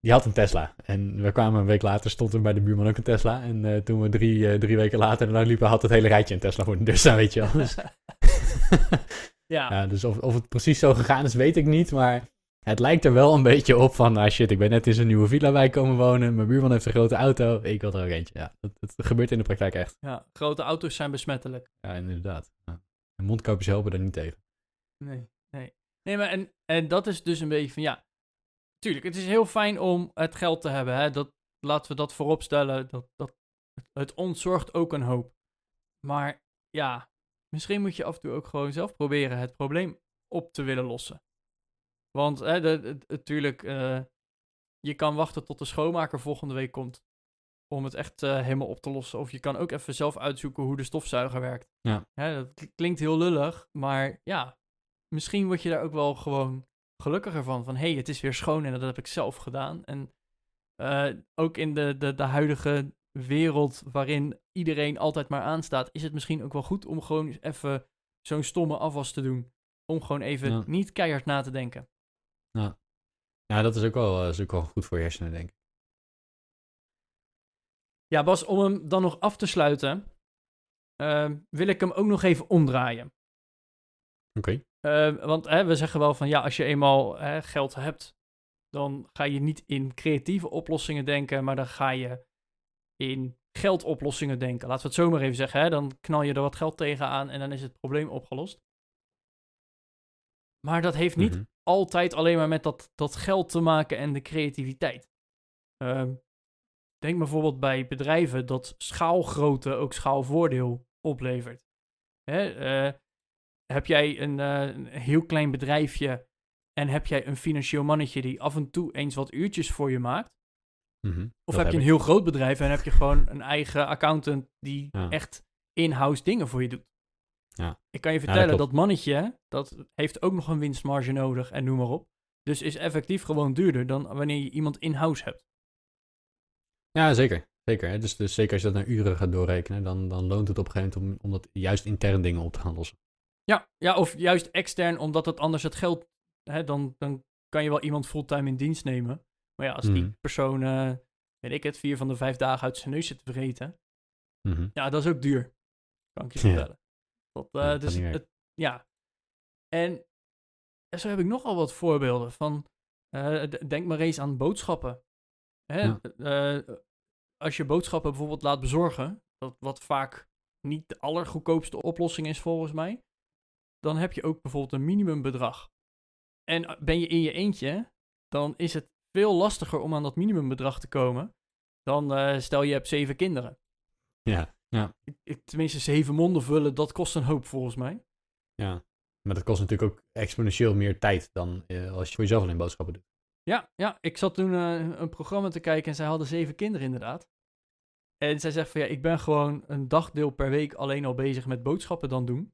[0.00, 0.74] die had een Tesla.
[0.84, 3.42] En we kwamen een week later, stond er bij de buurman ook een Tesla.
[3.42, 6.34] En eh, toen we drie, eh, drie weken later ernaar liepen, had het hele rijtje
[6.34, 7.52] een Tesla voor de deur staan, weet je wel.
[7.52, 7.74] Dus,
[9.56, 11.92] ja, ja, dus of, of het precies zo gegaan is, weet ik niet.
[11.92, 12.28] Maar
[12.64, 15.06] het lijkt er wel een beetje op van, ah shit, ik ben net in zo'n
[15.06, 16.34] nieuwe villa bij komen wonen.
[16.34, 18.38] Mijn buurman heeft een grote auto, ik wil er ook eentje.
[18.38, 19.96] Ja, dat, dat gebeurt in de praktijk echt.
[20.00, 21.70] ja, grote auto's zijn besmettelijk.
[21.80, 22.50] Ja, inderdaad.
[22.64, 22.80] Ja.
[23.16, 24.38] En mondkapjes helpen daar niet tegen.
[25.04, 25.72] Nee, nee.
[26.02, 28.04] Nee, maar en, en dat is dus een beetje van, ja,
[28.78, 30.94] tuurlijk, het is heel fijn om het geld te hebben.
[30.94, 31.10] Hè?
[31.10, 31.32] Dat,
[31.66, 32.88] laten we dat voorop stellen.
[32.88, 33.34] Dat, dat,
[33.92, 35.34] het ontzorgt ook een hoop.
[36.06, 37.10] Maar ja,
[37.48, 40.84] misschien moet je af en toe ook gewoon zelf proberen het probleem op te willen
[40.84, 41.22] lossen.
[42.10, 42.40] Want
[43.08, 44.00] natuurlijk, eh,
[44.80, 47.02] je kan wachten tot de schoonmaker volgende week komt
[47.74, 49.18] om het echt eh, helemaal op te lossen.
[49.18, 51.68] Of je kan ook even zelf uitzoeken hoe de stofzuiger werkt.
[51.80, 52.06] Ja.
[52.12, 54.58] Hè, dat kl- klinkt heel lullig, maar ja,
[55.14, 56.67] misschien word je daar ook wel gewoon
[57.02, 57.64] gelukkiger van.
[57.64, 59.84] Van hé, hey, het is weer schoon en dat heb ik zelf gedaan.
[59.84, 60.12] En
[60.74, 66.12] eh, ook in de, de, de huidige wereld waarin iedereen altijd maar aanstaat, is het
[66.12, 67.86] misschien ook wel goed om gewoon eens even
[68.20, 69.52] zo'n stomme afwas te doen.
[69.92, 70.62] Om gewoon even Ja.
[70.66, 71.88] niet keihard na te denken.
[73.52, 75.56] Ja, dat is ook wel, eh, is ook wel goed voor je hersenen, denk ik.
[78.06, 80.04] Ja, Bas, om hem dan nog af te sluiten,
[80.96, 83.12] eh, wil ik hem ook nog even omdraaien.
[84.38, 84.64] Oké.
[84.88, 88.16] Eh, want hè, we zeggen wel van ja, als je eenmaal hè, geld hebt,
[88.68, 92.26] dan ga je niet in creatieve oplossingen denken, maar dan ga je
[92.96, 94.68] in geldoplossingen denken.
[94.68, 95.60] Laten we het zo maar even zeggen.
[95.60, 95.70] Hè?
[95.70, 98.60] Dan knal je er wat geld tegenaan en dan is het probleem opgelost.
[100.66, 101.44] Maar dat heeft niet Mhm.
[101.62, 105.10] altijd alleen maar met dat, dat geld te maken en de creativiteit.
[105.76, 106.14] Ehm,
[106.98, 111.66] denk bijvoorbeeld bij bedrijven dat schaalgrootte ook schaalvoordeel oplevert.
[112.30, 112.92] Hè, eh,
[113.72, 116.26] heb jij een, eh, een heel klein bedrijfje
[116.72, 119.98] en heb jij een financieel mannetje die af en toe eens wat uurtjes voor je
[119.98, 120.36] maakt?
[121.06, 121.28] Mhm.
[121.44, 121.86] Of heb je een ik.
[121.86, 125.10] heel groot bedrijf en heb je gewoon een eigen accountant die Ja.
[125.10, 126.86] echt in-house dingen voor je doet?
[127.48, 127.80] Ja.
[127.90, 131.76] Ik kan je vertellen, dat mannetje, dat heeft ook nog een winstmarge nodig en noem
[131.76, 132.08] maar op.
[132.42, 135.46] Dus is effectief gewoon duurder dan wanneer je iemand in-house hebt.
[136.90, 137.46] Ja, zeker.
[137.64, 137.88] Zeker.
[137.88, 137.98] Hè?
[137.98, 140.66] Dus, dus zeker als je dat naar uren gaat doorrekenen, dan, dan loont het op
[140.66, 142.98] een gegeven moment om, om dat juist intern dingen op te gaan lossen.
[143.48, 146.08] Ja, ja of juist extern, omdat het anders het geld...
[146.50, 149.24] Hè, dan, dan kan je wel iemand fulltime in dienst nemen.
[149.54, 150.12] Maar ja, als die Mhm.
[150.20, 150.92] persoon, eh,
[151.38, 153.78] weet ik het, vier van de vijf dagen uit zijn neus zit te vreten...
[154.48, 154.68] Mhm.
[154.72, 155.54] Ja, dat is ook duur.
[156.12, 156.78] Kan ik je vertellen.
[157.32, 158.86] Dat, eh, Ja, dat dus het, ja.
[159.68, 160.04] En
[160.98, 162.66] zo heb ik nogal wat voorbeelden van.
[163.08, 165.02] eh, denk maar eens aan boodschappen.
[165.72, 165.80] Hè?
[165.82, 166.64] Ja.
[167.36, 170.28] als je boodschappen bijvoorbeeld laat bezorgen, dat, wat vaak
[170.66, 173.02] niet de allergoedkoopste oplossing is volgens mij,
[173.80, 175.70] dan heb je ook bijvoorbeeld een minimumbedrag.
[176.44, 177.92] En eh, ben je in je eentje,
[178.28, 181.34] dan is het veel lastiger om aan dat minimumbedrag te komen
[181.82, 183.58] dan eh, stel je hebt zeven kinderen
[184.22, 188.04] Ja, ja, ik- ik, tenminste zeven monden vullen, dat kost een hoop volgens mij.
[188.54, 188.86] ja.
[189.22, 192.56] Maar dat kost natuurlijk ook exponentieel meer tijd dan eh, als je voor jezelf alleen
[192.56, 193.06] boodschappen doet.
[193.42, 197.28] Ja, ja ik zat toen een programma te kijken en zij hadden zeven kinderen inderdaad.
[198.16, 201.46] En zij zegt van ja, ik ben gewoon een dagdeel per week alleen al bezig
[201.46, 202.52] met boodschappen dan doen.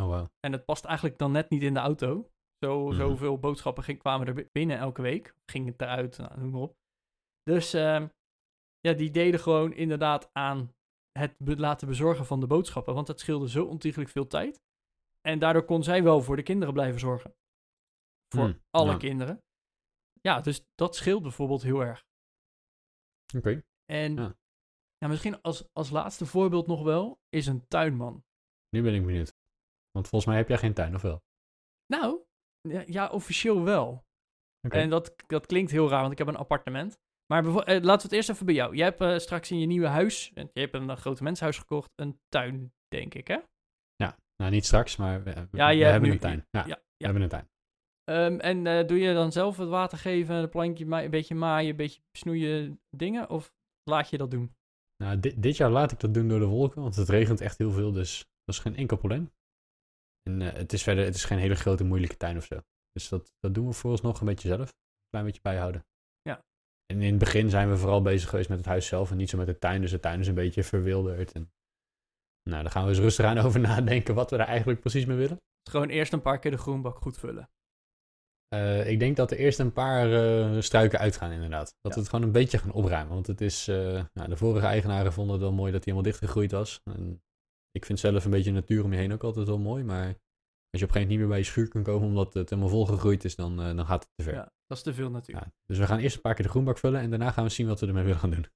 [0.00, 0.26] Oh, wow.
[0.40, 2.30] En het past eigenlijk dan net niet in de auto.
[2.64, 2.96] Zo, Mhm.
[2.96, 5.34] Zoveel boodschappen ging, kwamen er binnen elke week.
[5.46, 6.76] Ging het eruit, nou, noem maar op.
[7.42, 8.08] Dus ehm,
[8.80, 10.74] ja, die deden gewoon inderdaad aan
[11.18, 12.94] het laten bezorgen van de boodschappen.
[12.94, 14.60] Want het scheelde zo ontiegelijk veel tijd.
[15.20, 17.34] En daardoor kon zij wel voor de kinderen blijven zorgen.
[18.34, 18.96] Voor Hmm, alle ja.
[18.96, 19.42] kinderen.
[20.20, 22.04] Ja, dus dat scheelt bijvoorbeeld heel erg.
[23.36, 23.62] Oké.
[23.84, 24.34] En Ja.
[24.98, 25.08] ja.
[25.08, 28.24] misschien als, als laatste voorbeeld nog wel, is een tuinman.
[28.68, 29.32] Nu ben ik benieuwd.
[29.90, 31.22] Want volgens mij heb jij geen tuin, of wel?
[31.86, 32.20] Nou,
[32.68, 34.04] ja, ja officieel wel.
[34.68, 36.98] En dat, dat klinkt heel raar, want ik heb een appartement.
[37.32, 38.74] Maar eh, laten we het eerst even bij jou.
[38.76, 41.58] Jij hebt eh, straks in je nieuwe huis, en je hebt een, eh, grote menshuis
[41.58, 43.38] gekocht, een tuin, denk ik, hè?
[44.36, 46.46] Nou, niet straks, maar we, we- Ja, we hebben nu- een tuin.
[46.50, 47.04] Ja, ja, we ja.
[47.04, 47.48] hebben een tuin.
[48.04, 51.76] Ehm, en doe je dan zelf het water geven, een plantje, een beetje maaien, een
[51.76, 53.30] beetje snoeien dingen?
[53.30, 54.54] Of laat je dat doen?
[54.96, 57.58] Nou, dit, dit jaar laat ik dat doen door de wolken, want het regent echt
[57.58, 59.30] heel veel, dus dat is geen enkel probleem.
[60.22, 62.60] En eh, het is verder, het is geen hele grote moeilijke tuin of zo.
[62.92, 64.68] Dus dat, dat doen we vooralsnog een beetje zelf.
[64.68, 65.86] Een klein beetje bijhouden.
[66.22, 66.44] Ja.
[66.86, 69.30] En in het begin zijn we vooral bezig geweest met het huis zelf en niet
[69.30, 69.80] zo met de tuin.
[69.80, 71.32] Dus de tuin is een beetje verwilderd.
[71.32, 71.52] En,
[72.50, 75.16] nou, daar gaan we eens rustig aan over nadenken wat we daar eigenlijk precies mee
[75.16, 75.36] willen.
[75.70, 77.50] Gewoon eerst een paar keer de groenbak goed vullen.
[78.48, 81.66] Eh, ik denk dat er eerst een paar eh, struiken uitgaan, inderdaad.
[81.66, 81.94] Dat Ja.
[81.94, 83.14] we het gewoon een beetje gaan opruimen.
[83.14, 86.50] Want het is, nou, de vorige eigenaren vonden het wel mooi dat hij helemaal dichtgegroeid
[86.52, 86.80] was.
[86.84, 87.22] En
[87.70, 89.84] ik vind zelf een beetje natuur om je heen ook altijd wel mooi.
[89.84, 92.34] Maar als je op een gegeven moment niet meer bij je schuur kan komen omdat
[92.34, 94.34] het helemaal volgegroeid is, dan, eh, dan gaat het te ver.
[94.34, 95.46] Ja, dat is te veel natuurlijk.
[95.46, 97.50] Ja, dus we gaan eerst een paar keer de groenbak vullen en daarna gaan we
[97.50, 98.46] zien wat we ermee willen gaan doen.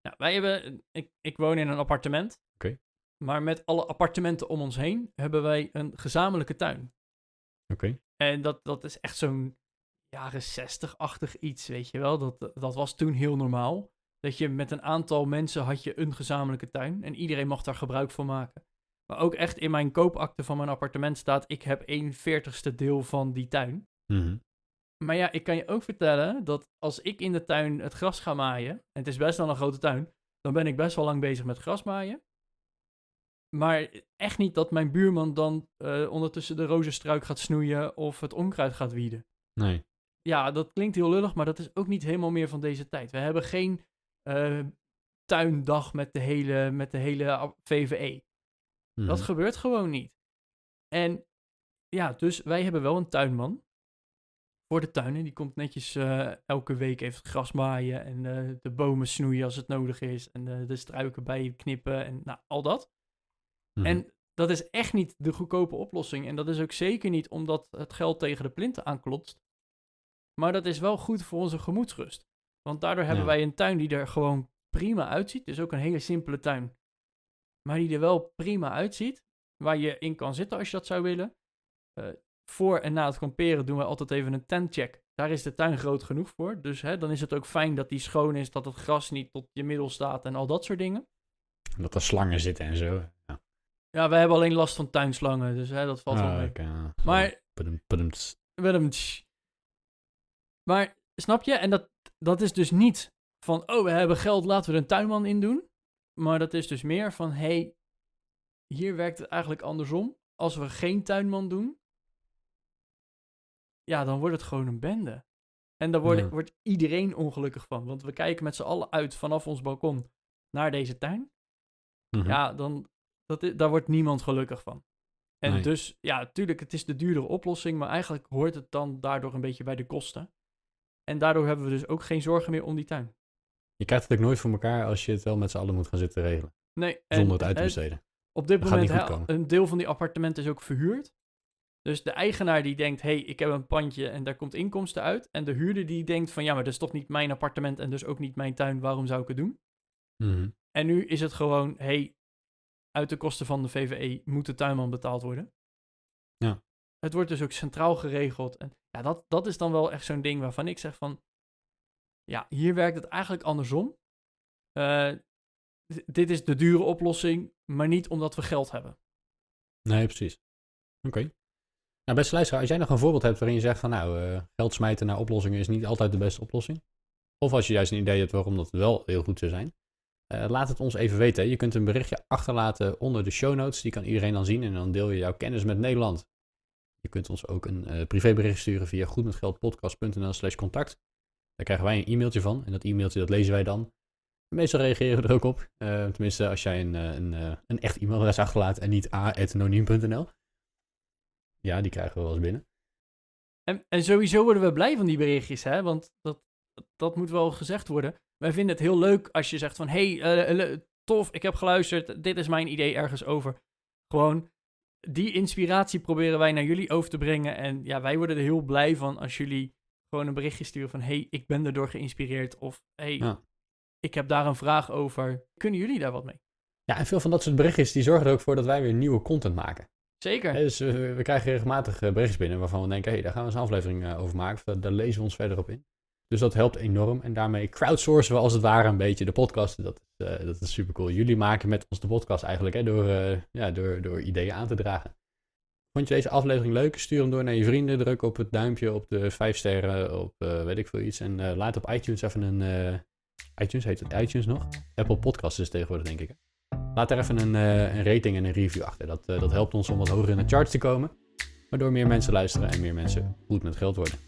[0.00, 2.40] Ja, wij hebben, ik, ik woon in een appartement.
[2.54, 2.78] Oké.
[3.24, 6.92] Maar met alle appartementen om ons heen hebben wij een gezamenlijke tuin.
[7.72, 7.98] Oké.
[8.16, 9.58] En dat, dat is echt zo'n
[10.08, 12.18] jaren 60-achtig iets, weet je wel.
[12.18, 13.90] Dat, dat was toen heel normaal.
[14.20, 17.04] Dat je met een aantal mensen had je een gezamenlijke tuin.
[17.04, 18.62] En iedereen mag daar gebruik van maken.
[19.12, 21.44] Maar ook echt in mijn koopakte van mijn appartement staat...
[21.46, 23.88] ik heb 1 veertigste deel van die tuin.
[24.12, 24.36] Mhm.
[25.04, 28.20] Maar ja, ik kan je ook vertellen dat als ik in de tuin het gras
[28.20, 28.72] ga maaien...
[28.72, 30.12] en het is best wel een grote tuin...
[30.40, 32.22] dan ben ik best wel lang bezig met grasmaaien.
[33.56, 37.96] Maar echt niet dat mijn buurman dan eh, ondertussen de rozenstruik gaat snoeien...
[37.96, 39.26] of het onkruid gaat wieden.
[39.60, 39.86] Nee.
[40.20, 43.10] Ja, dat klinkt heel lullig, maar dat is ook niet helemaal meer van deze tijd.
[43.10, 43.80] We hebben geen
[44.28, 44.66] eh,
[45.24, 48.22] tuindag met de hele, met de hele VVE.
[48.94, 49.06] Mhm.
[49.06, 50.12] Dat gebeurt gewoon niet.
[50.88, 51.24] En
[51.88, 53.62] ja, dus wij hebben wel een tuinman
[54.66, 55.16] voor de tuin.
[55.16, 59.06] En die komt netjes eh, elke week even het gras maaien en eh, de bomen
[59.06, 60.30] snoeien als het nodig is.
[60.30, 62.90] En de struiken bijknippen en nou, al dat.
[63.72, 63.86] Mhm.
[63.86, 66.26] En dat is echt niet de goedkope oplossing.
[66.26, 69.40] En dat is ook zeker niet omdat het geld tegen de plinten aanklotst.
[70.40, 72.27] Maar dat is wel goed voor onze gemoedsrust.
[72.68, 73.30] Want daardoor hebben Ja.
[73.30, 75.46] wij een tuin die er gewoon prima uitziet.
[75.46, 76.76] Dus ook een hele simpele tuin.
[77.68, 79.24] Maar die er wel prima uitziet.
[79.64, 81.34] Waar je in kan zitten als je dat zou willen.
[81.92, 82.08] Eh,
[82.50, 85.02] voor en na het kamperen doen we altijd even een tentcheck.
[85.14, 86.60] Daar is de tuin groot genoeg voor.
[86.60, 89.32] Dus hè, dan is het ook fijn dat die schoon is, dat het gras niet
[89.32, 91.08] tot je middel staat en al dat soort dingen.
[91.78, 92.94] Dat er slangen zitten en zo.
[93.26, 93.40] Ja,
[93.90, 96.50] Ja, wij hebben alleen last van tuinslangen, dus hè, dat valt wel Ah, mee.
[96.54, 96.94] ja.
[97.04, 97.42] Maar
[98.90, 99.22] tsch.
[100.62, 101.54] Maar snap je?
[101.54, 103.12] En dat, dat is dus niet
[103.44, 105.68] van, oh, we hebben geld, laten we er een tuinman in doen.
[106.20, 107.74] Maar dat is dus meer van, hey,
[108.66, 110.16] hier werkt het eigenlijk andersom.
[110.34, 111.78] Als we geen tuinman doen,
[113.84, 115.24] ja, dan wordt het gewoon een bende.
[115.76, 116.28] En daar wordt, Ja.
[116.28, 117.84] wordt iedereen ongelukkig van.
[117.84, 120.10] Want we kijken met z'n allen uit vanaf ons balkon
[120.50, 121.30] naar deze tuin.
[122.16, 122.26] Mhm.
[122.28, 122.88] Ja, dan,
[123.26, 124.84] dat, daar wordt niemand gelukkig van.
[125.38, 125.62] En Nee.
[125.62, 129.40] dus, ja, tuurlijk, het is de duurdere oplossing, maar eigenlijk hoort het dan daardoor een
[129.40, 130.32] beetje bij de kosten.
[131.08, 133.14] En daardoor hebben we dus ook geen zorgen meer om die tuin.
[133.76, 135.86] Je krijgt het ook nooit voor elkaar als je het wel met z'n allen moet
[135.88, 136.54] gaan zitten regelen.
[136.72, 138.02] Nee, Zonder het uit te besteden.
[138.32, 139.30] Op dit Dat moment, komen.
[139.30, 141.14] een deel van die appartementen is ook verhuurd.
[141.82, 145.02] Dus de eigenaar die denkt, hé, hey, ik heb een pandje en daar komt inkomsten
[145.02, 145.28] uit.
[145.30, 147.90] En de huurder die denkt van, ja, maar dat is toch niet mijn appartement en
[147.90, 149.60] dus ook niet mijn tuin, waarom zou ik het doen?
[150.24, 150.50] Mhm.
[150.70, 152.14] En nu is het gewoon, hey,
[152.90, 155.52] uit de kosten van de VVE moet de tuinman betaald worden.
[156.36, 156.62] Ja.
[156.98, 158.56] Het wordt dus ook centraal geregeld.
[158.56, 161.20] En ja, dat, dat is dan wel echt zo'n ding waarvan ik zeg van,
[162.24, 163.96] ja, hier werkt het eigenlijk andersom.
[164.72, 165.12] Eh,
[166.06, 168.98] dit is de dure oplossing, maar niet omdat we geld hebben.
[169.88, 170.38] Nee, precies.
[171.08, 171.20] Oké.
[172.04, 174.42] Nou, beste luisteraar, als jij nog een voorbeeld hebt waarin je zegt van nou, eh,
[174.56, 176.82] geld smijten naar oplossingen is niet altijd de beste oplossing.
[177.38, 179.72] Of als je juist een idee hebt waarom dat wel heel goed zou zijn.
[180.26, 181.48] eh, laat het ons even weten.
[181.48, 183.80] Je kunt een berichtje achterlaten onder de show notes.
[183.80, 186.26] Die kan iedereen dan zien en dan deel je jouw kennis met Nederland.
[187.00, 190.96] Je kunt ons ook een eh, privébericht sturen via goedmetgeldpodcast.nl slash contact.
[191.54, 193.92] Daar krijgen wij een e-mailtje van en dat e-mailtje dat lezen wij dan.
[194.54, 195.68] Meestal reageren we er ook op.
[195.76, 197.32] Eh, tenminste, als jij een, eh, een,
[197.66, 200.28] een echt e-mailadres achterlaat en niet a.anoniem.nl.
[201.60, 202.66] Ja, die krijgen we wel eens binnen.
[203.62, 205.82] En, en sowieso worden we blij van die berichtjes, hè?
[205.82, 206.42] Want dat,
[206.96, 208.14] dat moet wel gezegd worden.
[208.36, 209.88] Wij vinden het heel leuk als je zegt van...
[209.88, 212.22] hey, tof, ik heb geluisterd.
[212.22, 213.60] Dit is mijn idee ergens over.
[214.12, 214.50] Gewoon,
[215.00, 217.56] die inspiratie proberen wij naar jullie over te brengen.
[217.56, 219.74] En ja, wij worden er heel blij van als jullie
[220.10, 221.00] gewoon een berichtje sturen van...
[221.00, 222.58] hey, ik ben erdoor geïnspireerd.
[222.58, 223.42] Of hey, Ja.
[224.00, 225.44] ik heb daar een vraag over.
[225.56, 226.40] Kunnen jullie daar wat mee?
[226.84, 228.94] Ja, en veel van dat soort berichtjes die zorgen er ook voor dat wij weer
[228.94, 229.88] nieuwe content maken.
[230.18, 230.52] Zeker.
[230.52, 233.46] Dus we krijgen regelmatig eh, berichtjes binnen waarvan we denken, hé, hey, daar gaan we
[233.48, 234.66] eens een aflevering eh, over maken.
[234.66, 235.84] Of daar lezen we ons verder op in.
[236.28, 237.20] Dus dat helpt enorm.
[237.22, 239.82] En daarmee crowdsourcen we als het ware een beetje de podcast.
[239.82, 241.10] Dat is, eh, dat is super cool.
[241.10, 244.66] Jullie maken met ons de podcast eigenlijk, hè, door, eh, ja, door, door ideeën aan
[244.66, 245.16] te dragen.
[245.92, 246.98] Vond je deze aflevering leuk?
[246.98, 247.98] Stuur hem door naar je vrienden.
[247.98, 251.20] Druk op het duimpje, op de vijf sterren, op eh, weet ik veel iets.
[251.20, 253.00] En laat op iTunes even een...
[253.62, 254.68] iTunes, heet het iTunes nog?
[254.94, 256.36] Apple Podcasts is tegenwoordig, denk ik.
[256.94, 259.06] Laat daar even een, een rating en een review achter.
[259.06, 261.10] Dat, dat helpt ons om wat hoger in de charts te komen.
[261.70, 264.27] Waardoor meer mensen luisteren en meer mensen goed met geld worden.